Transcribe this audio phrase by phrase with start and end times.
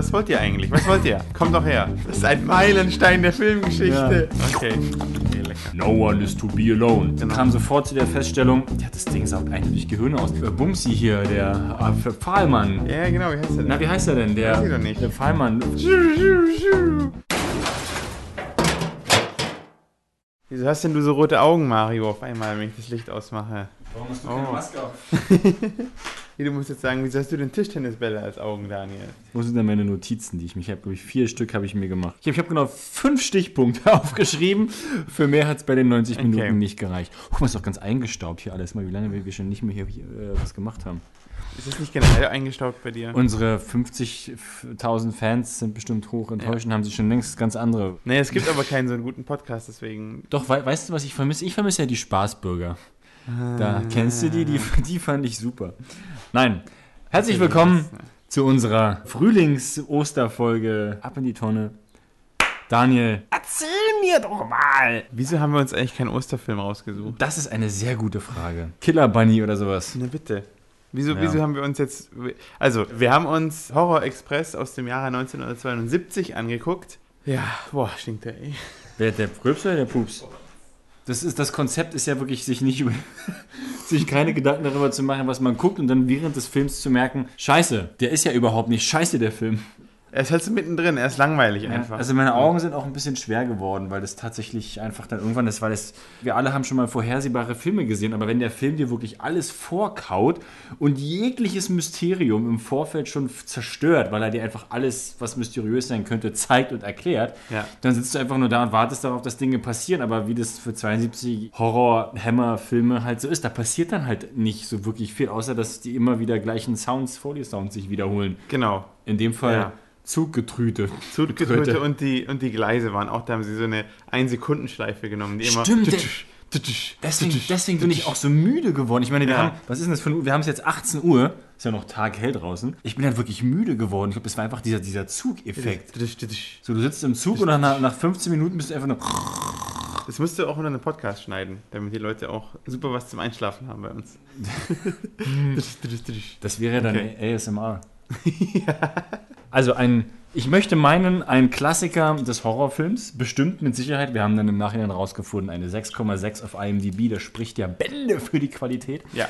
[0.00, 0.70] Was wollt ihr eigentlich?
[0.70, 1.20] Was wollt ihr?
[1.34, 1.86] Kommt doch her.
[2.06, 4.30] Das ist ein Meilenstein der Filmgeschichte.
[4.54, 4.72] Okay.
[4.72, 5.74] okay lecker.
[5.74, 7.14] No one is to be alone.
[7.16, 7.34] Genau.
[7.34, 10.32] Kam sofort zu der Feststellung, ja, das Ding saugt eindeutig Gehirn aus.
[10.32, 12.86] Äh, Bumsi hier, der äh, Pfahlmann.
[12.86, 13.66] Ja, genau, wie heißt der denn?
[13.68, 14.34] Na, wie heißt er denn?
[14.34, 15.00] Der, Weiß ich doch nicht.
[15.02, 15.62] der Pfahlmann.
[20.50, 23.68] Wieso hast denn du so rote Augen, Mario, auf einmal, wenn ich das Licht ausmache?
[23.94, 24.52] Warum hast du keine Oh.
[24.52, 24.92] Maske auf?
[26.38, 29.10] Du musst jetzt sagen, wieso hast du denn Tischtennisbälle als Augen, Daniel?
[29.34, 30.80] Wo sind denn meine Notizen, die ich mich habe?
[30.80, 32.16] glaube ich, vier Stück habe ich mir gemacht.
[32.22, 34.70] Ich habe hab genau fünf Stichpunkte aufgeschrieben.
[35.06, 36.26] Für mehr hat es bei den 90 Okay.
[36.26, 37.12] Minuten nicht gereicht.
[37.28, 38.74] Guck mal, ist doch ganz eingestaubt hier alles.
[38.74, 41.02] Mal, wie lange wir wir schon nicht mehr hier, hier äh, was gemacht haben.
[41.58, 43.14] Ist es nicht generell eingestaubt bei dir?
[43.14, 47.98] Unsere 50.000 Fans sind bestimmt hoch enttäuscht und haben sich schon längst ganz andere.
[48.04, 50.24] Nee, es gibt aber keinen so einen guten Podcast, deswegen.
[50.30, 51.44] Doch, wei weißt du, was ich vermisse?
[51.44, 52.78] Ich vermisse ja die Spaßbürger.
[53.58, 54.44] Da kennst du die?
[54.44, 55.74] Die, die fand ich super.
[56.32, 56.62] Nein.
[57.10, 57.84] Herzlich willkommen
[58.28, 60.98] zu unserer Frühlings-Osterfolge.
[61.02, 61.72] Ab in die Tonne.
[62.68, 63.68] Daniel, erzähl
[64.00, 65.02] mir doch mal.
[65.10, 67.20] Wieso haben wir uns eigentlich keinen Osterfilm rausgesucht?
[67.20, 68.70] Das ist eine sehr gute Frage.
[68.80, 69.96] Killer Bunny oder sowas.
[69.98, 70.44] Na bitte.
[70.92, 71.22] Wieso, Ja.
[71.22, 72.10] wieso haben wir uns jetzt.
[72.58, 76.98] Also, wir haben uns Horror Express aus dem Jahre 1972 angeguckt.
[77.26, 78.54] Ja, boah, stinkt der, ey.
[78.98, 80.24] Wer der Pröps oder der Pups?
[81.06, 82.92] Das, ist, das Konzept ist ja wirklich, sich nicht über,
[83.86, 86.90] sich keine Gedanken darüber zu machen, was man guckt und dann während des Films zu
[86.90, 89.60] merken, scheiße, der ist ja überhaupt nicht scheiße, der Film.
[90.12, 91.98] Er ist halt so mittendrin, er ist langweilig einfach.
[91.98, 95.46] Also meine Augen sind auch ein bisschen schwer geworden, weil das tatsächlich einfach dann irgendwann
[95.46, 98.76] ist, weil es, wir alle haben schon mal vorhersehbare Filme gesehen, aber wenn der Film
[98.76, 100.40] dir wirklich alles vorkaut
[100.78, 106.04] und jegliches Mysterium im Vorfeld schon zerstört, weil er dir einfach alles, was mysteriös sein
[106.04, 107.64] könnte, zeigt und erklärt, Ja.
[107.80, 110.58] dann sitzt du einfach nur da und wartest darauf, dass Dinge passieren, aber wie das
[110.58, 115.54] für 72 Horror-Hammer-Filme halt so ist, da passiert dann halt nicht so wirklich viel, außer
[115.54, 118.36] dass die immer wieder gleichen Sounds, Foley-Sounds sich wiederholen.
[118.48, 118.84] Genau.
[119.06, 119.72] In dem Fall Ja.
[120.04, 120.88] Zuggetrüte.
[121.14, 125.38] Zuggetröte und die, und die Gleise waren auch, da haben sie so eine 1-Sekunden-Schleife genommen,
[125.38, 125.64] die immer.
[125.64, 126.00] Stimmt, der-
[127.00, 129.04] Deswegen, deswegen bin ich auch so müde geworden.
[129.04, 129.38] Ich meine, wir Ja.
[129.38, 130.24] haben, was ist denn das für ein Uhr?
[130.24, 132.74] Wir haben es jetzt 18 Uhr, ist ja noch taghell draußen.
[132.82, 134.10] Ich bin halt wirklich müde geworden.
[134.10, 135.94] Ich glaube, das war einfach dieser, dieser Zugeffekt.
[136.62, 138.98] So, du sitzt im Zug und nach, nach 15 Minuten bist du einfach nur.
[140.08, 143.20] Das musst du auch unter einen Podcast schneiden, damit die Leute auch super was zum
[143.20, 144.18] Einschlafen haben bei uns.
[146.40, 147.34] Das wäre dann Okay.
[147.34, 147.80] ASMR.
[149.50, 154.14] Also ein, ich möchte meinen, ein Klassiker des Horrorfilms, bestimmt mit Sicherheit.
[154.14, 158.38] Wir haben dann im Nachhinein rausgefunden, eine 6,6 auf IMDb, das spricht ja Bände für
[158.38, 159.02] die Qualität.
[159.12, 159.28] Ja.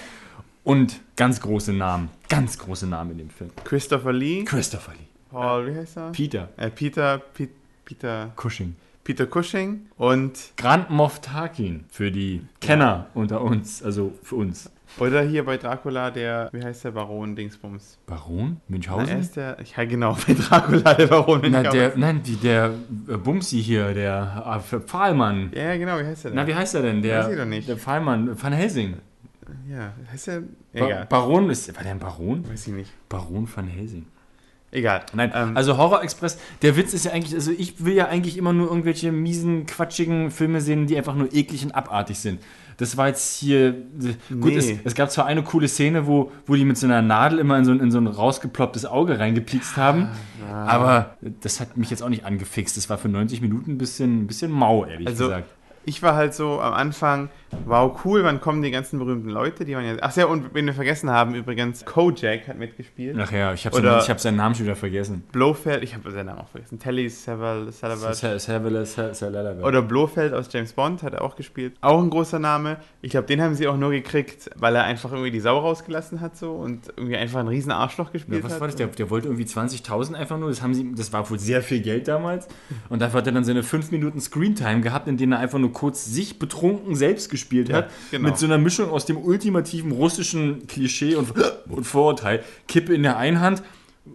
[0.62, 3.50] Und ganz große Namen, ganz große Namen in dem Film.
[3.64, 5.08] Christopher Lee, Christopher Lee.
[5.30, 6.10] Paul, wie heißt er?
[6.12, 7.48] Peter Äh, Peter, Pe
[7.86, 8.76] Peter, Cushing.
[9.02, 14.70] Peter Cushing und Grand Moff Tarkin für die Kenner unter uns, also für uns.
[14.98, 17.98] Oder hier bei Dracula der, wie heißt der Baron Dingsbums?
[18.06, 19.20] Baron Na, er Münchhausen?
[19.20, 21.40] ist der, ja genau, bei Dracula der Baron.
[21.42, 21.78] Na, Münchhausen.
[21.78, 22.72] der, nein, die, der
[23.08, 25.50] äh, Bumsi hier, der äh, Pfahlmann.
[25.54, 26.36] ja, genau, wie heißt der denn?
[26.36, 27.02] Na, wie heißt er denn?
[27.02, 27.68] Der, Weiß ich doch nicht.
[27.68, 28.94] der Pfahlmann, Van Helsing.
[29.68, 30.46] ja, heißt der, Ba
[30.86, 32.48] egal, Baron ist, war der ein Baron?
[32.48, 32.92] weiß ich nicht.
[33.08, 34.06] Baron Van Helsing.
[34.72, 35.02] Egal.
[35.14, 38.36] Nein, Ähm, also Horror Express, der Witz ist ja eigentlich, also ich will ja eigentlich
[38.38, 42.40] immer nur irgendwelche miesen, quatschigen Filme sehen, die einfach nur eklig und abartig sind.
[42.76, 43.72] Das war jetzt hier,
[44.30, 44.56] gut, Nee.
[44.56, 47.58] es, es gab zwar eine coole Szene, wo, wo die mit so einer Nadel immer
[47.58, 50.08] in so, ein- in so ein rausgeplopptes Auge reingepiekst haben,
[50.48, 52.76] aber das hat mich jetzt auch nicht angefixt.
[52.76, 55.48] Das war für 90 Minuten ein bisschen, ein bisschen mau, ehrlich Also, gesagt.
[55.84, 57.28] ich war halt so am Anfang,
[57.66, 60.66] wow, cool, wann kommen die ganzen berühmten Leute, die waren ja, ach ja, und wenn
[60.66, 63.16] wir vergessen haben, übrigens, Kojak hat mitgespielt.
[63.20, 65.24] Ach ja, ich habe seinen, hab seinen Namen schon wieder vergessen.
[65.32, 71.02] Blofeld, ich habe seinen Namen auch vergessen, Telly Savalas, Oder Oder Blofeld aus James Bond
[71.02, 71.74] hat er auch gespielt.
[71.80, 72.78] Auch ein großer Name.
[73.02, 76.20] Ich glaube, den haben sie auch nur gekriegt, weil er einfach irgendwie die Sau rausgelassen
[76.20, 78.60] hat so und irgendwie einfach ein riesen Arschloch gespielt Ja, was hat.
[78.60, 78.76] war das?
[78.76, 80.48] Der, der wollte irgendwie 20.000 einfach nur.
[80.50, 82.48] Das, haben sie, das war wohl sehr viel Geld damals.
[82.88, 85.72] Und dafür hat er dann seine 5 Minuten Screentime gehabt, in denen er einfach nur
[85.72, 87.90] kurz sich betrunken selbst gespielt Ja, hat.
[88.10, 88.28] genau.
[88.28, 91.32] Mit so einer Mischung aus dem ultimativen russischen Klischee und,
[91.68, 92.42] und Vorurteil.
[92.68, 93.62] Kippe in der einen Hand,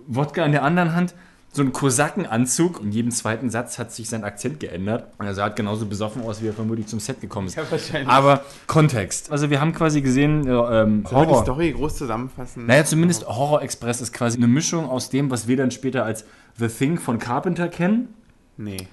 [0.07, 1.15] Wodka in der anderen Hand.
[1.51, 2.81] So ein Kosakenanzug.
[2.81, 5.13] In jedem zweiten Satz hat sich sein Akzent geändert.
[5.17, 7.55] Und er sah halt genauso besoffen aus, wie er vermutlich zum Set gekommen ist.
[7.55, 8.09] Ja, wahrscheinlich.
[8.09, 9.31] Aber Kontext.
[9.31, 11.43] Also wir haben quasi gesehen, äh, ähm, wir die Horror.
[11.43, 12.65] Story groß zusammenfassen?
[12.65, 16.25] Naja, zumindest Horror Express ist quasi eine Mischung aus dem, was wir dann später als
[16.57, 18.13] The Thing von Carpenter kennen.
[18.57, 18.89] Nee.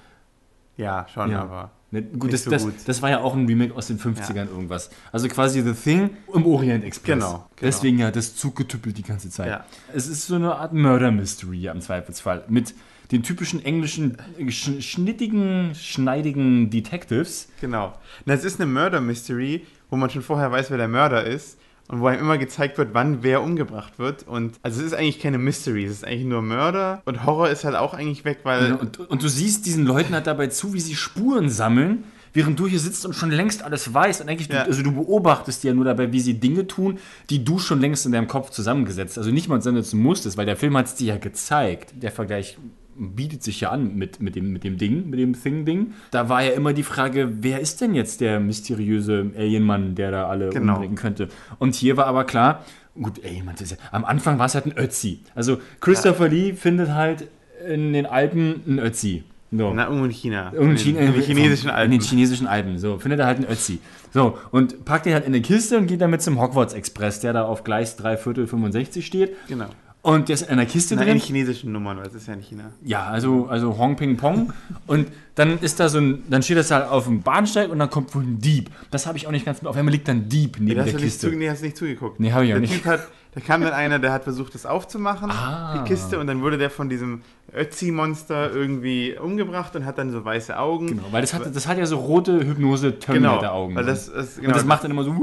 [0.77, 1.43] Ja, schon, Ja.
[1.43, 1.71] aber.
[1.93, 2.75] Ne, gut, das, so das, gut.
[2.87, 4.89] das war ja auch ein Remake aus den 50ern irgendwas.
[5.13, 7.17] Also quasi The Thing im Orient Express.
[7.17, 7.49] Genau, genau.
[7.61, 9.49] Deswegen ja das Zuggetüppelt die ganze Zeit.
[9.49, 9.67] Ja.
[9.93, 12.45] Es ist so eine Art Murder Mystery im Zweifelsfall.
[12.49, 12.75] Mit
[13.11, 17.49] den typischen englischen, äh, sch schnittigen, schneidigen Detectives.
[17.61, 17.95] Genau.
[18.25, 21.59] Na, es ist eine Murder Mystery, wo man schon vorher weiß, wer der Mörder ist.
[21.93, 24.27] Und wo einem immer gezeigt wird, wann wer umgebracht wird.
[24.27, 27.03] Und also es ist eigentlich keine Mystery, es ist eigentlich nur Mörder.
[27.05, 28.73] Und Horror ist halt auch eigentlich weg, weil.
[28.73, 32.67] Und, und du siehst diesen Leuten halt dabei zu, wie sie Spuren sammeln, während du
[32.67, 34.23] hier sitzt und schon längst alles weißt.
[34.23, 34.65] Und eigentlich, Ja.
[34.65, 36.99] du, also du beobachtest ja nur dabei, wie sie Dinge tun,
[37.29, 40.57] die du schon längst in deinem Kopf zusammengesetzt, also nicht mal zusammensetzen musstest, weil der
[40.57, 41.93] Film hat es dir ja gezeigt.
[42.03, 42.57] Der Vergleich
[42.97, 45.93] bietet sich ja an mit, mit, dem, mit dem Ding, mit dem Thing-Ding.
[46.11, 50.29] Da war ja immer die Frage, wer ist denn jetzt der mysteriöse Alienmann, der da
[50.29, 50.75] alle Genau.
[50.75, 51.29] umbringen könnte?
[51.59, 52.65] Und hier war aber klar,
[53.01, 55.21] gut, Alienmann, ja, am Anfang war es halt ein Ötzi.
[55.35, 57.29] Also Christopher Lee findet halt
[57.69, 59.25] in den Alpen einen Ötzi.
[59.55, 59.71] So.
[59.75, 60.51] Na, irgendwo in China.
[60.53, 61.91] Irgendein in, China- den, in den chinesischen In Alpen.
[61.91, 62.79] den chinesischen Alpen.
[62.79, 63.81] So, findet er halt einen Ötzi.
[64.11, 67.35] So, und packt ihn halt in eine Kiste und geht damit zum Hogwarts Express, der
[67.35, 69.37] da auf Gleis 3 Viertel 65 steht.
[69.49, 69.67] Genau.
[70.05, 71.15] Und der ist in einer Kiste Na, drin.
[71.15, 72.73] in chinesischen Nummern, weil es ist ja in China.
[72.83, 74.53] Ja, also, also Hong Ping Pong.
[74.89, 75.07] und
[75.37, 78.13] dann ist da so ein, dann steht das halt auf dem Bahnsteig und dann kommt
[78.15, 78.71] wohl ein Dieb.
[78.91, 79.69] Das habe ich auch nicht ganz mit.
[79.69, 81.29] Auf einmal liegt dann ein Dieb neben der nicht, zu, Kiste.
[81.31, 82.19] nee, hast du nicht zugeguckt.
[82.19, 82.73] Nee, hab ich auch der nicht.
[82.75, 85.79] Typ hat, da kam dann einer, der hat versucht, das aufzumachen, Ah.
[85.85, 87.23] die Kiste, und dann wurde der von diesem
[87.55, 90.89] Ötzi-Monster irgendwie umgebracht und hat dann so weiße Augen.
[90.89, 93.75] Genau, weil das hat, das hat ja so rote Hypnose-Terminator-Augen.
[93.77, 95.15] Weil das, das, genau, und das macht dann immer so.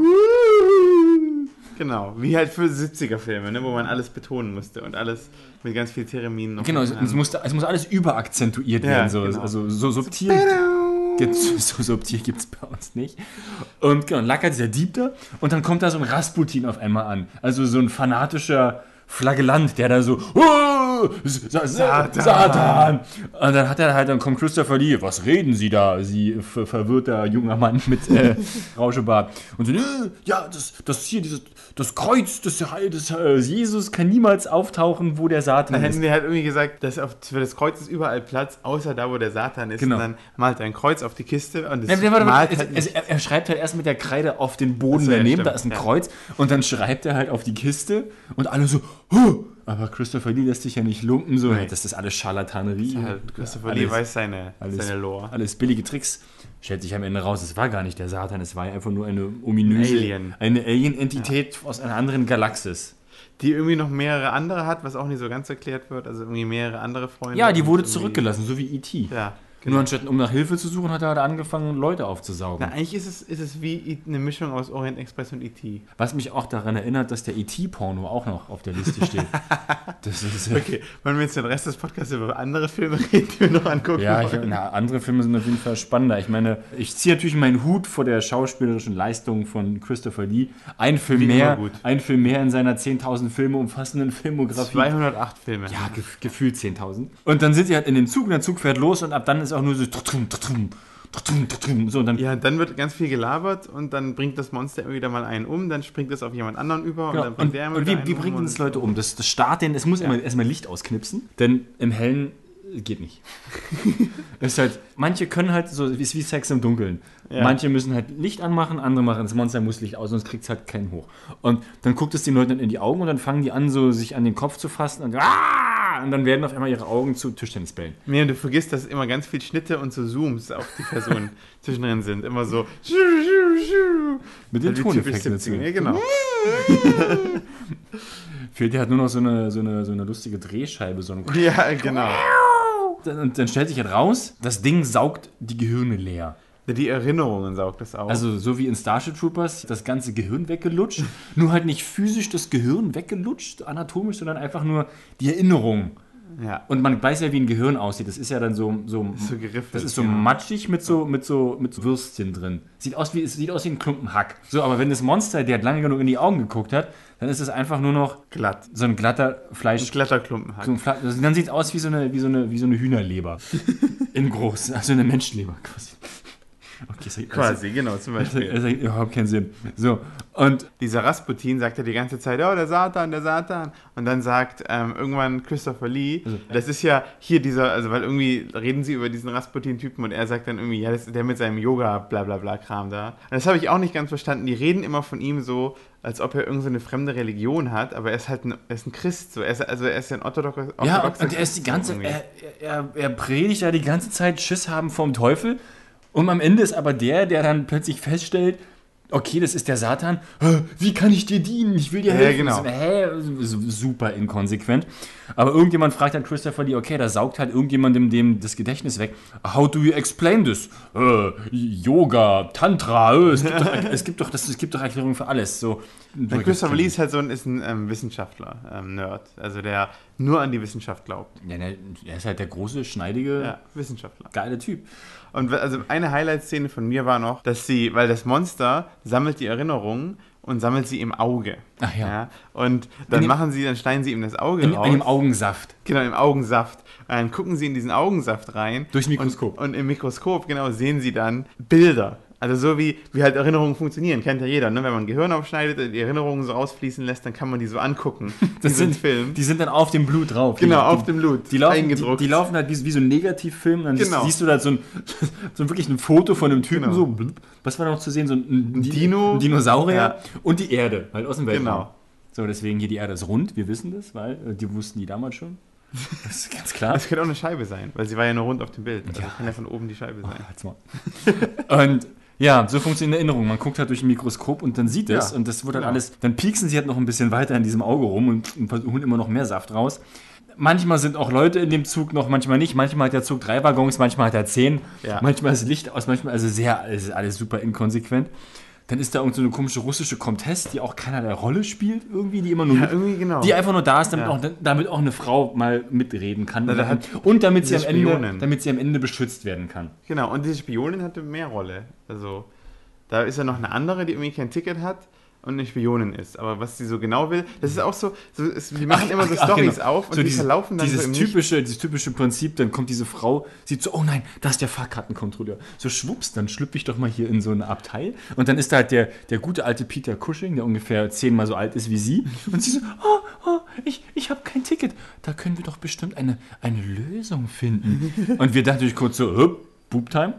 [1.79, 5.29] Genau, wie halt für 70er-Filme, ne, wo man alles betonen musste und alles
[5.63, 6.65] mit ganz viel Theremin noch.
[6.65, 9.09] Genau, es, muss, es muss alles überakzentuiert Ja, werden.
[9.09, 9.39] So, genau.
[9.39, 10.33] Also so subtil.
[11.17, 13.17] Gibt's, so subtil gibt es bei uns nicht.
[13.79, 15.11] Und genau, Lacker dieser Dieb da.
[15.39, 17.27] Und dann kommt da so ein Rasputin auf einmal an.
[17.41, 22.21] Also so ein fanatischer Flagellant, der da so, oh, Sa Sa Satan.
[22.21, 22.99] Satan.
[23.41, 26.01] Und dann hat er halt, dann kommt Christopher Lee, was reden Sie da?
[26.03, 28.35] Sie ver verwirrter junger Mann mit äh,
[28.77, 29.31] Rauschebart.
[29.57, 29.73] Und so,
[30.25, 31.41] ja, das, das hier, dieses,
[31.75, 35.89] das Kreuz des, des äh, Jesus kann niemals auftauchen, wo der Satan Dann ist.
[35.89, 39.09] hätten die halt irgendwie gesagt, dass auf, für das Kreuz ist überall Platz, außer da,
[39.09, 39.79] wo der Satan ist.
[39.79, 39.95] Genau.
[39.95, 42.69] Und dann malt er ein Kreuz auf die Kiste und das Ja, malt es, halt
[42.75, 45.33] es, er, er schreibt halt erst mit der Kreide auf den Boden so, ja, daneben,
[45.37, 45.77] stimmt, da ist ein ja.
[45.77, 48.05] Kreuz und dann schreibt er halt auf die Kiste
[48.35, 49.45] und alle so, huh!
[49.65, 51.67] aber Christopher Lee lässt sich ja nicht lumpen, so, Nee.
[51.67, 52.97] das ist alles Scharlatanerie.
[52.97, 55.29] halt, Christopher alles, Lee weiß seine, alles, seine Lore.
[55.31, 56.23] alles billige Tricks.
[56.61, 59.05] Stellt sich am Ende raus, es war gar nicht der Satan, es war einfach nur
[59.05, 60.35] eine ominöse, Alien.
[60.39, 62.95] eine Alien-Entität aus einer anderen Galaxis.
[63.41, 66.07] Die irgendwie noch mehrere andere hat, was auch nicht so ganz erklärt wird.
[66.07, 67.37] Also irgendwie mehrere andere Freunde.
[67.37, 69.07] Ja, die wurde zurückgelassen, so wie E.T.
[69.11, 69.33] Ja,
[69.65, 69.79] Nur genau.
[69.79, 72.65] anstatt um nach Hilfe zu suchen, hat er halt angefangen, Leute aufzusaugen.
[72.67, 75.81] Na, eigentlich ist es, ist es wie eine Mischung aus Orient Express und E.T.
[75.97, 79.25] Was mich auch daran erinnert, dass der E.T.-Porno auch noch auf der Liste steht.
[80.01, 83.39] Das ist, Okay, wollen wir jetzt den Rest des Podcasts über andere Filme reden, die
[83.41, 86.19] wir noch angucken Ja, ich, na, andere Filme sind auf jeden Fall spannender.
[86.19, 90.47] Ich meine, ich ziehe natürlich meinen Hut vor der schauspielerischen Leistung von Christopher Lee.
[90.77, 94.71] Ein Film Wie mehr, ein Film mehr in seiner 10.000 Filme umfassenden Filmografie.
[94.71, 95.65] 208 Filme.
[95.65, 97.07] Ja, ge gefühlt 10.000.
[97.25, 99.25] Und dann sind sie halt in den Zug und der Zug fährt los und ab
[99.25, 99.85] dann ist auch nur so
[101.89, 105.09] so dann Ja, dann wird ganz viel gelabert und dann bringt das Monster immer wieder
[105.09, 107.23] mal einen um, dann springt es auf jemand anderen über Genau.
[107.23, 108.93] und dann bringt Und, der und wie, wie um bringt denn und- das Leute um?
[108.95, 112.31] Das, das Start, den, es muss immer erstmal Licht ausknipsen, denn im Hellen
[112.83, 113.21] geht nicht.
[114.39, 117.01] es ist halt, manche können halt so, es ist wie Sex im Dunkeln.
[117.31, 117.43] Ja.
[117.43, 120.49] Manche müssen halt Licht anmachen, andere machen das Monster muss Licht aus, sonst kriegt es
[120.49, 121.07] halt keinen hoch.
[121.41, 123.71] Und dann guckt es den Leuten dann in die Augen und dann fangen die an,
[123.71, 125.68] so sich an den Kopf zu fassen und, ah!
[126.03, 127.93] Und dann werden auf einmal ihre Augen zu Tischtennisbällen.
[128.05, 131.29] Nee, und du vergisst, dass immer ganz viel Schnitte und so Zooms auf die Person
[131.61, 132.25] zwischendrin sind.
[132.25, 132.65] Immer so.
[134.51, 135.35] Mit den Toneffekten 70er.
[135.35, 135.53] dazu.
[135.53, 135.99] Ja, genau.
[138.53, 141.25] Fehlt dir halt nur noch so eine, so eine, so eine lustige Drehscheibe, so ein
[141.35, 142.09] Ja, genau.
[143.05, 146.35] Und dann stellt sich halt raus, das Ding saugt die Gehirne leer.
[146.73, 148.09] Die Erinnerungen saugt das auch.
[148.09, 151.03] Also so wie in Starship Troopers das ganze Gehirn weggelutscht.
[151.35, 154.87] nur halt nicht physisch das Gehirn weggelutscht, anatomisch, sondern einfach nur
[155.19, 155.91] die Erinnerung.
[156.43, 156.63] ja.
[156.67, 158.07] Und man weiß ja, wie ein Gehirn aussieht.
[158.07, 160.07] Das ist ja dann so, so, So geriffelt, das ist so ja.
[160.07, 162.61] matschig mit so, mit so, mit so Würstchen drin.
[162.77, 164.35] Sieht aus wie, es sieht aus wie ein Klumpen Hack.
[164.47, 167.29] So, aber wenn das Monster, der hat lange genug in die Augen geguckt hat, dann
[167.29, 168.69] ist es einfach nur noch Glatt.
[168.73, 169.91] so ein glatter Fleisch.
[169.91, 172.49] Glatterklumpen So ein Fla also dann sieht es aus wie so eine, wie so eine,
[172.49, 173.37] wie so eine Hühnerleber.
[174.13, 174.71] In groß.
[174.71, 175.91] Also eine Menschenleber quasi.
[176.87, 178.49] Okay, ergibt- Quasi, genau, zum Das Beispiel.
[178.49, 179.49] ergibt überhaupt keinen Sinn.
[179.75, 179.99] So,
[180.33, 183.73] und Dieser Rasputin sagt ja die ganze Zeit, oh, der Satan, der Satan.
[183.95, 188.03] Und dann sagt ähm, irgendwann Christopher Lee, Also das ist ja hier dieser, also weil
[188.03, 191.25] irgendwie reden sie über diesen Rasputin-Typen und er sagt dann irgendwie, ja, das ist der
[191.25, 193.09] mit seinem Yoga, bla bla bla Kram da.
[193.09, 194.45] Und das habe ich auch nicht ganz verstanden.
[194.45, 198.11] Die reden immer von ihm so, als ob er irgendeine so fremde Religion hat, aber
[198.11, 199.41] er ist halt ein, er ist ein Christ, so.
[199.41, 202.23] Er ist, also er ist ja ein orthodoxer ja, und, er ist die ganze, er,
[202.61, 205.59] er, er predigt ja die ganze Zeit Schiss haben vom Teufel.
[206.11, 208.57] Und am Ende ist aber der, der dann plötzlich feststellt,
[209.11, 210.19] okay, das ist der Satan,
[210.77, 211.75] wie kann ich dir dienen?
[211.75, 212.37] Ich will dir Ja, helfen.
[212.45, 212.63] genau.
[212.63, 213.07] So, hä?
[213.69, 214.85] Super inkonsequent.
[215.35, 219.15] Aber irgendjemand fragt dann Christopher Lee, okay, da saugt halt irgendjemandem dem das Gedächtnis weg.
[219.45, 220.69] How do you explain this?
[220.95, 225.15] Äh, Yoga, Tantra, äh, es, gibt doch, es, gibt doch, das, es gibt doch Erklärungen
[225.15, 225.59] für alles.
[225.59, 225.81] So,
[226.13, 229.29] Der Christopher Lee ist halt so ein, ist ein ähm, Wissenschaftler, ähm, Nerd.
[229.37, 231.39] Also der nur an die Wissenschaft glaubt.
[231.47, 234.29] Ja, ne, er ist halt der große, schneidige, Ja, Wissenschaftler.
[234.33, 234.85] geile Typ.
[235.31, 239.45] Und also eine Highlight-Szene von mir war noch, dass sie, weil das Monster sammelt die
[239.45, 241.57] Erinnerungen und sammelt sie im Auge.
[241.79, 242.29] Ach ja.
[242.53, 244.85] Und dann dem- machen sie, dann schneiden sie ihm das Auge In, raus.
[244.87, 245.75] in dem Augensaft.
[245.83, 246.79] Genau, im Augensaft.
[247.07, 248.87] Und dann gucken sie in diesen Augensaft rein.
[248.91, 249.57] Durchs Mikroskop.
[249.57, 252.17] Und, und im Mikroskop, genau, sehen sie dann Bilder.
[252.41, 254.69] Also so wie, wie halt Erinnerungen funktionieren, kennt ja jeder.
[254.69, 254.81] Ne?
[254.81, 257.79] Wenn man ein Gehirn aufschneidet, die Erinnerungen so rausfließen lässt, dann kann man die so
[257.79, 258.33] angucken.
[258.61, 259.33] Das sind Film.
[259.33, 260.59] Die sind dann auf dem Blut drauf.
[260.59, 261.51] genau, die, auf dem Blut.
[261.51, 262.21] Die laufen, die, eingedruckt.
[262.21, 263.83] die laufen halt wie, wie so ein Negativfilm.
[263.83, 264.23] Dann Genau.
[264.25, 264.79] siehst, du da so ein,
[265.53, 266.93] so ein wirklich ein Foto von einem Typen, Genau.
[266.95, 267.15] so,
[267.63, 268.27] was war noch zu sehen?
[268.27, 269.33] So ein, ein, Di- Dino.
[269.33, 270.15] ein Dinosaurier Ja.
[270.43, 271.65] und die Erde, halt aus dem Weltraum.
[271.65, 271.95] Genau.
[272.31, 275.05] So, deswegen hier die Erde ist rund, wir wissen das, weil äh, die wussten die
[275.05, 275.57] damals schon.
[276.23, 276.93] Das ist ganz klar.
[276.93, 279.03] Das könnte auch eine Scheibe sein, weil sie war ja nur rund auf dem Bild.
[279.07, 279.27] Also Ja.
[279.35, 280.35] kann ja von oben die Scheibe sein.
[280.47, 280.75] Halt's mal.
[281.85, 282.07] und
[282.39, 283.45] ja, so funktioniert Erinnerung.
[283.47, 285.83] Man guckt halt durch ein Mikroskop und dann sieht es Ja, und das wird halt
[285.83, 285.91] genau.
[285.91, 286.13] alles.
[286.21, 289.03] Dann pieksen sie halt noch ein bisschen weiter in diesem Auge rum und, und holen
[289.03, 289.99] immer noch mehr Saft raus.
[290.55, 292.75] Manchmal sind auch Leute in dem Zug noch, manchmal nicht.
[292.75, 294.81] Manchmal hat der Zug drei Waggons, manchmal hat er zehn.
[295.03, 295.19] Ja.
[295.21, 298.29] Manchmal ist Licht aus, manchmal also sehr, ist alles super inkonsequent.
[298.89, 302.41] Dann ist da irgend so eine komische russische Comtesse, die auch keinerlei Rolle spielt, irgendwie,
[302.41, 303.41] die immer nur Ja, mit, irgendwie genau.
[303.41, 304.31] die einfach nur da ist, damit, Ja.
[304.31, 306.65] auch, damit auch eine Frau mal mitreden kann.
[306.65, 309.91] Na, da hat und damit sie, am Ende, damit sie am Ende beschützt werden kann.
[310.07, 311.85] Genau, und diese Spionin hatte mehr Rolle.
[312.07, 312.45] Also,
[313.09, 315.07] da ist ja noch eine andere, die irgendwie kein Ticket hat
[315.49, 316.39] und eine Spionin ist.
[316.39, 319.27] Aber was sie so genau will, das ist auch so, so ist, die machen immer
[319.27, 319.85] so ach, Stories genau.
[319.87, 322.89] auf und So die diese- verlaufen dann dieses so typische, dieses typische Prinzip, dann kommt
[322.89, 325.57] diese Frau, sieht so, oh nein, da ist der Fahrkartenkontrolleur.
[325.77, 328.13] So schwupps, dann schlüpfe ich doch mal hier in so ein Abteil.
[328.35, 331.55] Und dann ist da halt der, der gute alte Peter Cushing, der ungefähr zehnmal so
[331.55, 332.25] alt ist wie sie.
[332.51, 334.93] Und sie so, oh, oh, ich, ich habe kein Ticket.
[335.21, 338.13] Da können wir doch bestimmt eine, eine Lösung finden.
[338.37, 340.35] Und wir dachten natürlich kurz so, Hup, Boobtime?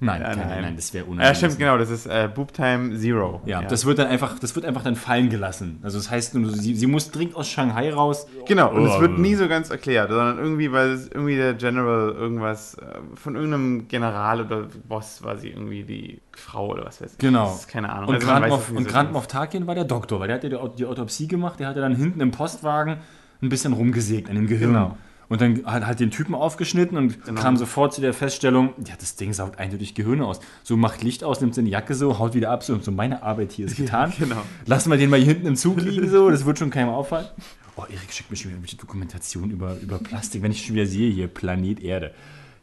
[0.00, 0.62] Nein, Ja, nein, nein, nein.
[0.62, 1.34] nein, das wäre Ja, unangenehm.
[1.34, 3.42] stimmt, genau, das ist äh, Boob Time Zero.
[3.46, 5.80] Ja, das wird dann einfach, das wird einfach dann fallen gelassen.
[5.82, 8.26] Also das heißt, sie, sie muss dringend aus Shanghai raus.
[8.46, 9.00] Genau, und es Oh.
[9.00, 12.84] wird nie so ganz erklärt, sondern irgendwie, weil es irgendwie der General irgendwas äh,
[13.16, 17.18] von irgendeinem General oder Boss war sie irgendwie die Frau oder was weiß ich.
[17.18, 17.46] Genau.
[17.46, 18.10] Das ist keine Ahnung.
[18.10, 19.12] Und Also weiß Moff, es und so ganz.
[19.12, 21.96] Moff-Tarkin war der Doktor, weil der hatte die, Au- die Autopsie gemacht, der hatte dann
[21.96, 22.98] hinten im Postwagen
[23.42, 24.72] ein bisschen rumgesägt an dem Gehirn.
[24.74, 24.96] Genau.
[25.28, 27.40] Und dann hat halt den Typen aufgeschnitten und Genau.
[27.40, 30.40] kam sofort zu der Feststellung, ja, das Ding saugt eindeutig Gehirne aus.
[30.62, 33.22] So macht Licht aus, nimmt seine Jacke so, haut wieder ab, so, und so meine
[33.22, 34.12] Arbeit hier ist getan.
[34.18, 34.42] genau.
[34.64, 37.26] Lassen wir den mal hier hinten im Zug liegen, so, das wird schon keinem auffallen.
[37.80, 40.86] Oh, Erik schickt mir schon wieder irgendwelche Dokumentation über, über Plastik, wenn ich schon wieder
[40.86, 42.12] sehe, hier, Planet Erde.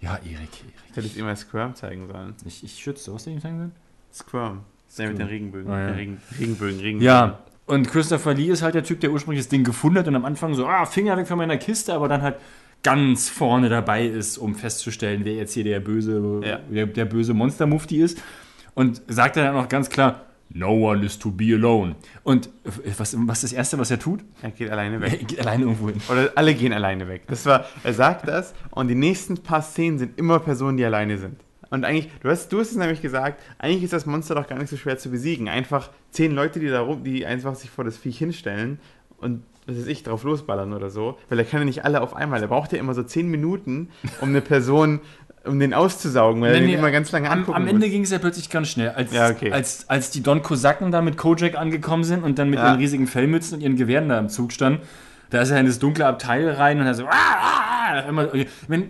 [0.01, 0.73] Ja, Erik, Erik.
[0.89, 2.33] Ich hätte es immer Squirm zeigen sollen.
[2.45, 3.71] Ich, ich schütze, was soll ich sagen?
[4.13, 4.63] Squirm.
[4.97, 5.71] Der mit den Regenbögen.
[5.71, 5.93] Ah, ja.
[5.93, 7.01] Regen, Regenbögen, Regenbögen.
[7.01, 10.15] Ja, und Christopher Lee ist halt der Typ, der ursprünglich das Ding gefunden hat und
[10.15, 12.35] am Anfang so, ah, Finger weg von meiner Kiste, aber dann halt
[12.83, 16.57] ganz vorne dabei ist, um festzustellen, wer jetzt hier der böse, Ja.
[16.69, 18.21] der, der böse Monster-Mufti ist.
[18.75, 21.95] Und sagt dann auch ganz klar, no one is to be alone.
[22.23, 22.49] Und
[22.97, 24.19] was, was ist das Erste, was er tut?
[24.43, 25.27] Er geht alleine Er weg.
[25.27, 25.99] geht alleine irgendwo hin.
[26.09, 27.23] Oder alle gehen alleine weg.
[27.27, 31.17] Das war, er sagt das und die nächsten paar Szenen sind immer Personen, die alleine
[31.17, 31.37] sind.
[31.75, 34.57] Und eigentlich, du hast, du hast es nämlich gesagt, eigentlich ist das Monster doch gar
[34.57, 35.49] nicht so schwer zu besiegen.
[35.49, 38.79] Einfach zehn Leute, die da rum, die einfach sich vor das Viech hinstellen
[39.17, 41.17] und was weiß ich, drauf losballern oder so.
[41.29, 42.41] Weil er kann ja nicht alle auf einmal.
[42.41, 43.89] Er braucht ja immer so zehn Minuten,
[44.21, 45.01] um eine Person,
[45.43, 48.11] um den auszusaugen, weil er den immer ganz lange am, angucken am Ende ging es
[48.11, 48.89] ja plötzlich ganz schnell.
[48.89, 49.51] Als, Ja, okay.
[49.51, 52.69] als, als die Don Kosaken da mit Kojak angekommen sind und dann mit Ja.
[52.69, 54.81] ihren riesigen Fellmützen und ihren Gewehren da im Zug standen,
[55.29, 58.29] da ist er in das dunkle Abteil rein und er so, ah, ah, ah, immer,
[58.67, 58.89] wenn,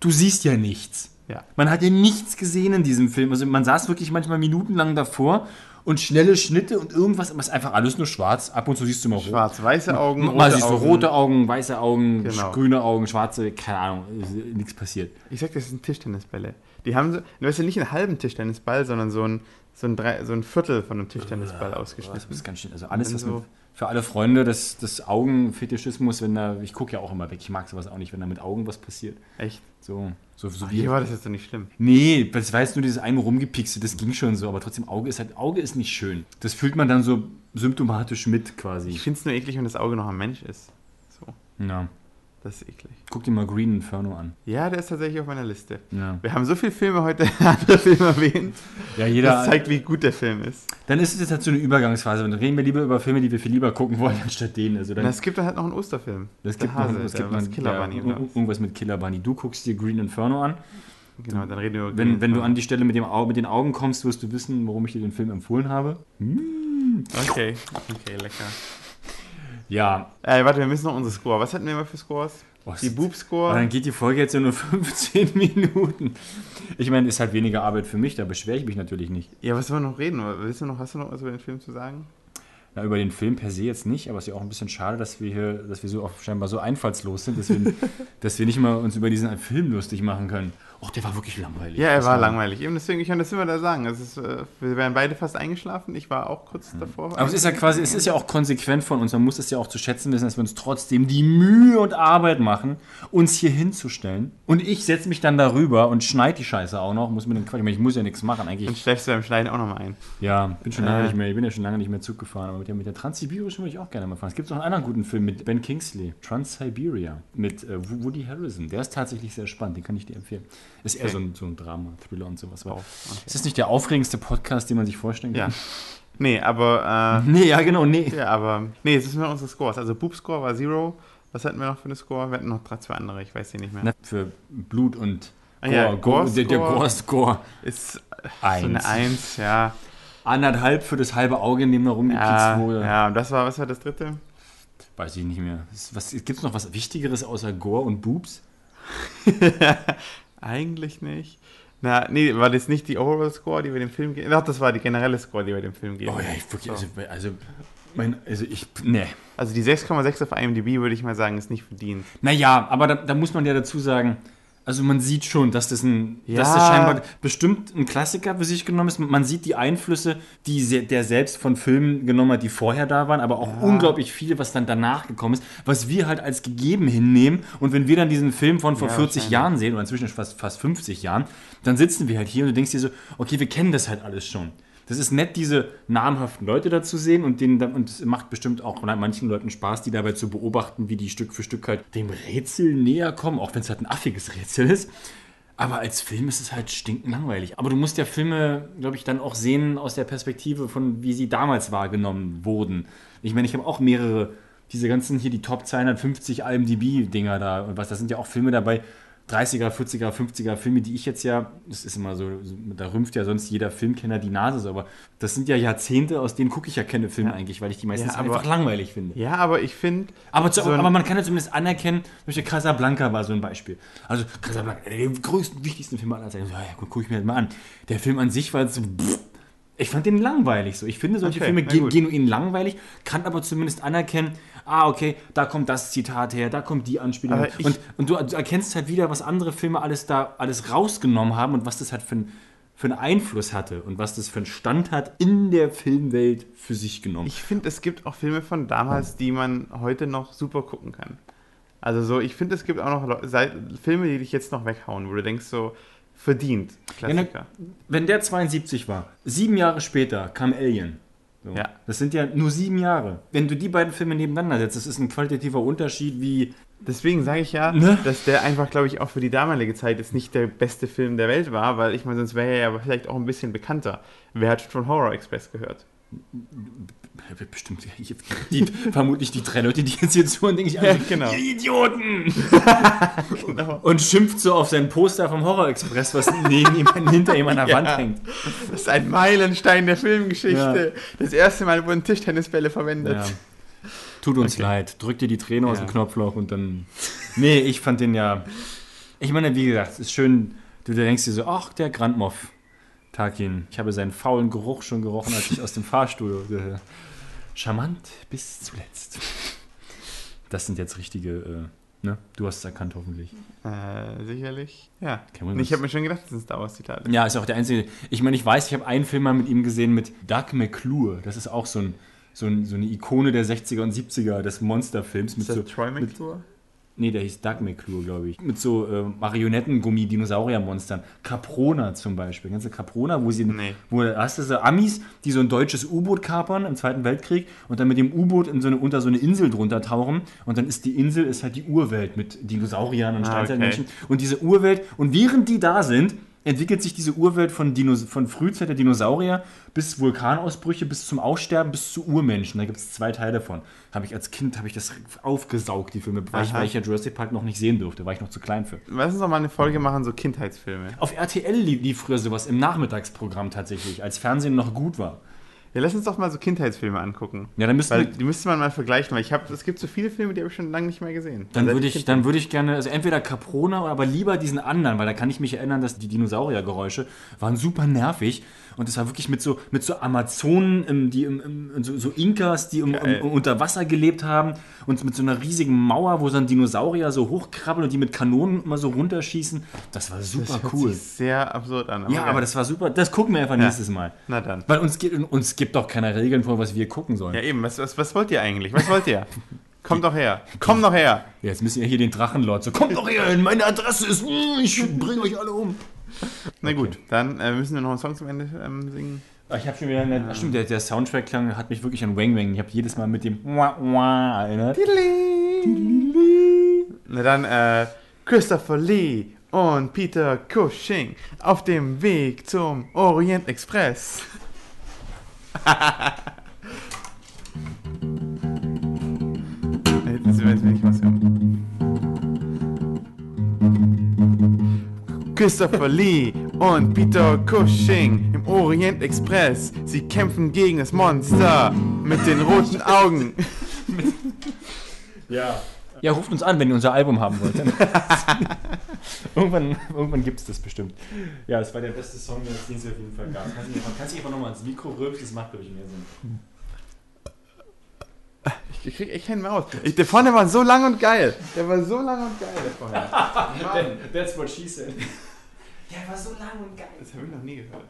[0.00, 1.15] du siehst ja nichts.
[1.28, 1.42] Ja.
[1.56, 3.30] Man hat ja nichts gesehen in diesem Film.
[3.32, 5.46] Also man saß wirklich manchmal minutenlang davor
[5.84, 8.50] und schnelle Schnitte und irgendwas, aber es ist einfach alles nur schwarz.
[8.50, 9.26] Ab und zu siehst du mal rot.
[9.26, 10.84] Schwarz-weiße Augen, Mal siehst du Augen.
[10.86, 12.52] rote Augen, weiße Augen, Genau.
[12.52, 14.04] grüne Augen, schwarze, keine Ahnung,
[14.54, 15.10] nichts passiert.
[15.30, 16.54] Ich sag, das sind Tischtennisbälle.
[16.84, 19.40] Die haben so, du hast ja nicht einen halben Tischtennisball, sondern so ein,
[19.74, 22.30] so ein, drei, so ein Viertel von einem Tischtennisball Das ausgeschnitten.
[22.30, 22.72] ist ganz schön.
[22.72, 23.44] Also alles, was so- mit,
[23.76, 27.50] für alle Freunde des, des Augenfetischismus, wenn da, ich gucke ja auch immer weg, ich
[27.50, 29.18] mag sowas auch nicht, wenn da mit Augen was passiert.
[29.36, 29.60] Echt?
[29.82, 30.88] So, so, so Hier wie.
[30.88, 31.66] war das jetzt doch nicht schlimm.
[31.76, 35.10] Nee, das war jetzt nur dieses eine rumgepixelt, das ging schon so, aber trotzdem Auge
[35.10, 36.24] ist halt, Auge ist nicht schön.
[36.40, 38.88] Das fühlt man dann so symptomatisch mit quasi.
[38.88, 40.72] Ich finde es nur eklig, wenn das Auge noch ein Mensch ist.
[41.20, 41.26] So,
[41.62, 41.86] Ja.
[42.46, 42.92] Das ist eklig.
[43.10, 44.32] Guck dir mal Green Inferno an.
[44.44, 45.80] Ja, der ist tatsächlich auf meiner Liste.
[45.90, 48.54] Ja, Wir haben so viele Filme heute, andere Filme erwähnt.
[48.96, 49.30] ja jeder.
[49.32, 50.66] Das zeigt, wie gut der Film ist.
[50.86, 52.22] dann ist es jetzt halt so eine Übergangsphase.
[52.22, 54.76] Dann reden wir lieber über Filme, die wir viel lieber gucken wollen, anstatt denen.
[54.76, 56.28] Also dann, es gibt dann halt noch einen Osterfilm.
[56.44, 58.20] der gibt noch, Hase, es der gibt was noch Killer ja, Bunny was?
[58.34, 59.18] irgendwas mit Killer Bunny.
[59.18, 60.54] Du guckst dir Green Inferno an.
[61.22, 63.46] Genau, dann reden wir über Wenn, wenn du an die Stelle mit, dem mit den
[63.46, 65.96] Augen kommst, wirst du wissen, warum ich dir den Film empfohlen habe.
[67.28, 68.44] Okay, okay, lecker.
[69.68, 70.12] Ja.
[70.22, 71.40] Äh, warte, wir müssen noch unsere Score.
[71.40, 72.44] Was hatten wir immer für Scores?
[72.64, 73.54] Oh, die Boob-Score.
[73.54, 76.14] dann geht die Folge jetzt ja nur 15 Minuten.
[76.78, 79.30] Ich meine, ist halt weniger Arbeit für mich, da beschwere ich mich natürlich nicht.
[79.40, 80.20] Ja, was wollen wir noch reden?
[80.40, 82.06] Willst du noch, hast du noch was über den Film zu sagen?
[82.74, 84.68] Na, über den Film per se jetzt nicht, aber es ist ja auch ein bisschen
[84.68, 87.72] schade, dass wir hier, dass wir so oft scheinbar so einfallslos sind, dass wir,
[88.20, 90.52] dass wir nicht mal uns über diesen Film lustig machen können.
[90.80, 91.78] Och, der war wirklich langweilig.
[91.78, 92.60] Ja, er Das war langweilig.
[92.60, 93.86] Eben deswegen, ich kann das immer da sagen.
[93.86, 95.94] Es ist, äh, wir wären beide fast eingeschlafen.
[95.96, 97.12] Ich war auch kurz davor.
[97.18, 99.12] Aber es ist ja quasi, es ist ja auch konsequent von uns.
[99.12, 101.94] Man muss es ja auch zu schätzen wissen, dass wir uns trotzdem die Mühe und
[101.94, 102.76] Arbeit machen,
[103.10, 104.32] uns hier hinzustellen.
[104.44, 107.08] Und ich setze mich dann darüber und schneide die Scheiße auch noch.
[107.10, 108.80] Muss mir den Quatsch, ich, meine, ich muss ja nichts machen Dann eigentlich.
[108.82, 109.96] schläfst du beim Schneiden auch nochmal ein.
[110.20, 111.02] Ja, bin schon lange Äh.
[111.04, 112.86] nicht mehr, ich bin ja schon lange nicht mehr Zug gefahren, aber mit der, mit
[112.86, 114.28] der Transsibirischen würde ich auch gerne mal fahren.
[114.28, 118.68] Es gibt noch einen anderen guten Film mit Ben Kingsley, Trans-Siberia, mit äh, Woody Harrison.
[118.68, 120.44] Der ist tatsächlich sehr spannend, den kann ich dir empfehlen.
[120.84, 121.12] Ist eher Okay.
[121.12, 122.64] so ein, so ein Drama, Thriller und sowas.
[122.66, 122.82] Oh, okay.
[123.26, 125.46] Ist das nicht der aufregendste Podcast, den man sich vorstellen Ja.
[125.46, 125.54] kann?
[126.18, 128.04] Nee, aber, Nee, ja, genau, nee.
[128.04, 129.78] äh, ja, aber, nee, jetzt müssen wir unsere Scores.
[129.78, 130.96] Also, Boob-Score war Zero.
[131.32, 132.30] Was hatten wir noch für eine Score?
[132.30, 133.82] Wir hatten noch drei, zwei andere, ich weiß sie nicht mehr.
[133.84, 137.40] Na, für Blut und Ah ja, Gore, der, der Gore-Score.
[137.62, 138.60] Ist äh, Eins.
[138.62, 139.74] so eine Eins, ja.
[140.24, 142.80] Anderthalb für das halbe Auge, da rumgepiekst Ja, wurde.
[142.82, 144.16] ja, und das war, was war das dritte?
[144.96, 145.60] Weiß ich nicht mehr.
[146.24, 148.42] Gibt es noch was Wichtigeres außer Gore und Boobs?
[150.40, 151.38] Eigentlich nicht.
[151.82, 154.30] Na, nee, war das nicht die Overall-Score, die wir dem Film geben?
[154.30, 156.12] Doch, das war die generelle Score, die wir dem Film geben.
[156.14, 156.86] Oh ja, ich wirklich, So.
[156.86, 157.30] also, also,
[157.94, 159.06] mein, also ich, ne.
[159.36, 162.04] Also die 6,6 auf IMDb würde ich mal sagen, ist nicht verdient.
[162.22, 164.16] Naja, aber da, da muss man ja dazu sagen,
[164.66, 166.36] also man sieht schon, dass das ein, Ja.
[166.36, 168.98] dass das scheinbar bestimmt ein Klassiker für sich genommen ist.
[168.98, 173.08] Man sieht die Einflüsse, die se- der selbst von Filmen genommen hat, die vorher da
[173.08, 176.88] waren, aber auch unglaublich viele, was dann danach gekommen ist, was wir halt als gegeben
[176.88, 177.44] hinnehmen.
[177.60, 179.30] Und wenn wir dann diesen Film von vor Ja, 40 wahrscheinlich.
[179.30, 181.24] Jahren sehen, oder inzwischen fast, fast 50 Jahren,
[181.62, 184.02] dann sitzen wir halt hier und du denkst dir so, okay, wir kennen das halt
[184.04, 184.50] alles schon.
[184.86, 188.62] Das ist nett, diese namhaften Leute da zu sehen und, denen, und es macht bestimmt
[188.62, 192.08] auch manchen Leuten Spaß, die dabei zu beobachten, wie die Stück für Stück halt dem
[192.08, 194.88] Rätsel näher kommen, auch wenn es halt ein affiges Rätsel ist.
[195.56, 197.58] Aber als Film ist es halt stinkend langweilig.
[197.58, 201.14] Aber du musst ja Filme, glaube ich, dann auch sehen aus der Perspektive von, wie
[201.14, 202.86] sie damals wahrgenommen wurden.
[203.22, 204.34] Ich meine, ich habe auch mehrere,
[204.72, 208.50] diese ganzen hier, die Top 250 IMDb-Dinger da und was, da sind ja auch Filme
[208.50, 208.82] dabei,
[209.28, 212.30] 30er, 40er, 50er Filme, die ich jetzt ja, das ist immer so,
[212.76, 214.86] da rümpft ja sonst jeder Filmkenner die Nase so, aber
[215.18, 217.86] das sind ja Jahrzehnte, aus denen gucke ich ja keine Filme eigentlich, weil ich die
[217.88, 219.18] meistens Ja, aber- einfach langweilig finde.
[219.18, 220.12] Ja, aber ich finde.
[220.30, 223.78] Aber, So aber man kann ja zumindest anerkennen, zum Beispiel Casablanca war so ein Beispiel.
[224.06, 226.46] Also Casablanca, der größten, wichtigsten Film aller Zeiten.
[226.46, 227.48] So, ja, guck ich mir das mal an.
[227.88, 229.18] Der Film an sich war so, pff,
[229.78, 230.86] ich fand den langweilig so.
[230.86, 234.32] Ich finde solche Okay, Filme ge genuin langweilig, kann aber zumindest anerkennen,
[234.64, 237.38] ah, okay, da kommt das Zitat her, da kommt die Anspielung.
[237.38, 237.50] Her.
[237.62, 241.54] Und, und du, du erkennst halt wieder, was andere Filme alles da alles rausgenommen haben
[241.54, 242.32] und was das halt für ein
[242.76, 246.74] für einen Einfluss hatte und was das für einen Stand hat in der Filmwelt für
[246.74, 247.26] sich genommen.
[247.26, 251.16] Ich finde, es gibt auch Filme von damals, die man heute noch super gucken kann.
[251.80, 253.22] Also so, ich finde, es gibt auch noch
[253.82, 255.74] Filme, die dich jetzt noch weghauen, wo du denkst so,
[256.16, 256.72] verdient.
[256.98, 257.46] Klassiker.
[257.88, 260.98] Wenn der 72 war, sieben Jahre später kam Alien.
[261.44, 261.52] So.
[261.52, 261.70] Ja.
[261.86, 263.20] Das sind ja nur sieben Jahre.
[263.30, 266.54] Wenn du die beiden Filme nebeneinander setzt, das ist ein qualitativer Unterschied wie.
[266.80, 267.96] Deswegen sage ich ja, Ne?
[268.04, 271.16] dass der einfach, glaube ich, auch für die damalige Zeit jetzt nicht der beste Film
[271.16, 274.02] der Welt war, weil ich meine, sonst wäre er ja vielleicht auch ein bisschen bekannter.
[274.34, 275.86] Wer hat schon Horror Express gehört?
[277.50, 278.14] Bestimmt, ich,
[278.50, 281.30] die, vermutlich die drei Leute, die jetzt hier zuhören, denke ich, Ja, also, genau.
[281.32, 282.32] ihr Idioten!
[283.46, 283.78] Genau.
[283.82, 287.56] Und schimpft so auf sein Poster vom Horror Express, was neben ihm, hinter ihm an
[287.56, 287.76] der Ja.
[287.76, 288.20] Wand hängt.
[288.70, 290.92] Das ist ein Meilenstein der Filmgeschichte.
[290.94, 291.00] Ja.
[291.18, 293.14] Das erste Mal wurden Tischtennisbälle verwendet.
[293.16, 293.24] Ja.
[294.20, 294.62] Tut uns Okay.
[294.62, 295.02] leid.
[295.02, 295.84] Drück dir die Träne aus Ja.
[295.84, 296.86] dem Knopfloch und dann.
[297.36, 298.44] Nee, ich fand den ja.
[299.20, 302.48] Ich meine, wie gesagt, es ist schön, du denkst dir so, ach, der Grandmoff.
[303.12, 303.66] Tarkin.
[303.70, 306.44] Ich habe seinen faulen Geruch schon gerochen, als ich aus dem Fahrstuhl.
[307.56, 309.18] Charmant bis zuletzt.
[310.50, 311.30] Das sind jetzt richtige.
[312.02, 312.18] Äh, ne?
[312.36, 313.32] Du hast es erkannt, hoffentlich.
[313.64, 314.90] Äh, sicherlich.
[315.00, 315.24] Ja.
[315.56, 317.10] Ich habe mir schon gedacht, das sind Star Wars-Zitate.
[317.10, 317.88] Ja, ist auch der einzige.
[318.10, 321.22] Ich meine, ich weiß, ich habe einen Film mal mit ihm gesehen mit Doug McClure.
[321.22, 321.94] Das ist auch so, ein,
[322.34, 325.38] so, ein, so eine Ikone der 60er und 70er des Monsterfilms.
[325.38, 326.44] Mit Ist so, das Troy mit, McClure?
[326.98, 328.40] Nee, der hieß Doug McClure, glaube ich.
[328.40, 331.00] Mit so äh, Marionettengummi-Dinosauriermonstern.
[331.22, 332.50] Caprona zum Beispiel.
[332.50, 333.44] Ganze Caprona, wo sie.
[333.44, 333.74] Nee.
[333.90, 337.80] Wo hast du so Amis, die so ein deutsches U-Boot kapern im Zweiten Weltkrieg und
[337.80, 340.22] dann mit dem U-Boot so eine, unter so eine Insel drunter tauchen.
[340.46, 343.84] Und dann ist die Insel ist halt die Urwelt mit Dinosauriern und Ah, Steinzeitmenschen.
[344.08, 346.14] Und diese Urwelt, und während die da sind,
[346.46, 349.42] entwickelt sich diese Urwelt von, Dinos von Frühzeit der Dinosaurier
[349.74, 352.58] bis Vulkanausbrüche, bis zum Aussterben, bis zu Urmenschen.
[352.58, 353.62] Da gibt es zwei Teile davon.
[353.92, 356.80] Habe ich als Kind habe ich das aufgesaugt, die Filme, weil ich, weil ich ja
[356.80, 358.78] Jurassic Park noch nicht sehen durfte, war ich noch zu klein für.
[358.86, 360.90] Lass uns doch mal eine Folge machen, so Kindheitsfilme.
[360.98, 365.20] Auf RTL lief früher sowas im Nachmittagsprogramm tatsächlich, als Fernsehen noch gut war.
[365.76, 367.50] Ja, lass uns doch mal so Kindheitsfilme angucken.
[367.58, 369.86] Ja, dann müssten Weil die müsste man mal vergleichen, weil ich habe, es gibt so
[369.86, 371.48] viele Filme, die habe ich schon lange nicht mehr gesehen.
[371.52, 374.98] dann Seit würde ich, dann würde ich gerne, also entweder Caprona, aber lieber diesen anderen,
[374.98, 377.06] weil da kann ich mich erinnern, dass die Dinosauriergeräusche
[377.40, 378.42] waren super nervig.
[378.76, 382.10] Und das war wirklich mit so, mit so Amazonen, ähm, die im, im, so, so
[382.10, 384.52] Inkas, die im, unter Wasser gelebt haben
[384.86, 388.12] und mit so einer riesigen Mauer, wo so ein Dinosaurier so hochkrabbeln und die mit
[388.12, 389.62] Kanonen immer so runterschießen.
[389.92, 390.92] Das war super Das hört cool.
[390.92, 392.02] sich sehr absurd an.
[392.10, 392.28] Ja, geil.
[392.30, 392.90] aber das war super.
[392.90, 394.12] Das gucken wir einfach nächstes Mal.
[394.28, 394.62] Na dann.
[394.66, 397.34] Weil uns, gibt- uns gibt doch keine Regeln vor, was wir gucken sollen.
[397.34, 397.62] Ja, eben.
[397.62, 398.72] Was, was, was wollt ihr eigentlich?
[398.72, 399.26] Was wollt ihr?
[399.82, 400.42] Kommt doch her.
[400.58, 401.24] Kommt doch her.
[401.42, 404.82] Jetzt müssen wir hier den Drachenlord so, kommt doch her, meine Adresse ist, mm, ich
[404.98, 405.76] bringe euch alle um.
[406.60, 409.22] Na gut, dann äh, müssen wir noch einen Song zum Ende ähm, singen.
[409.48, 412.02] Ah, Ich habe schon wieder, eine, ach stimmt, der, der Soundtrack klang, hat mich wirklich
[412.02, 412.52] an Wang Wang.
[412.54, 414.76] Ich habe jedes Mal mit dem Wah Wah erinnert.
[417.08, 417.86] Na dann, äh,
[418.24, 424.22] Christopher Lee und Peter Cushing auf dem Weg zum Orient Express.
[430.24, 431.08] Jetzt weiß ich nicht, was wir
[435.36, 439.70] Christopher Lee und Peter Cushing im Orient Express.
[439.84, 443.34] Sie kämpfen gegen das Monster mit den roten Augen.
[445.28, 445.60] Ja.
[446.00, 447.54] Ja, ruft uns an, wenn ihr unser Album haben wollt.
[449.34, 450.94] irgendwann irgendwann gibt es das bestimmt.
[451.46, 453.44] Ja, das war der beste Song, den es auf jeden Fall gab.
[453.54, 455.24] Kannst du dich einfach- nochmal ins Mikro rülpsen?
[455.26, 456.38] Das macht, glaube ich, mehr Sinn.
[458.84, 459.64] Ich krieg echt keinen mehr aus.
[459.82, 461.34] Ich, der vorne war so lang und geil.
[461.56, 463.96] Der war so lang und geil, der vorne.
[464.12, 464.94] That's what she said.
[465.90, 466.88] Der war so lang und geil.
[466.98, 467.84] Das habe ich noch nie gehört.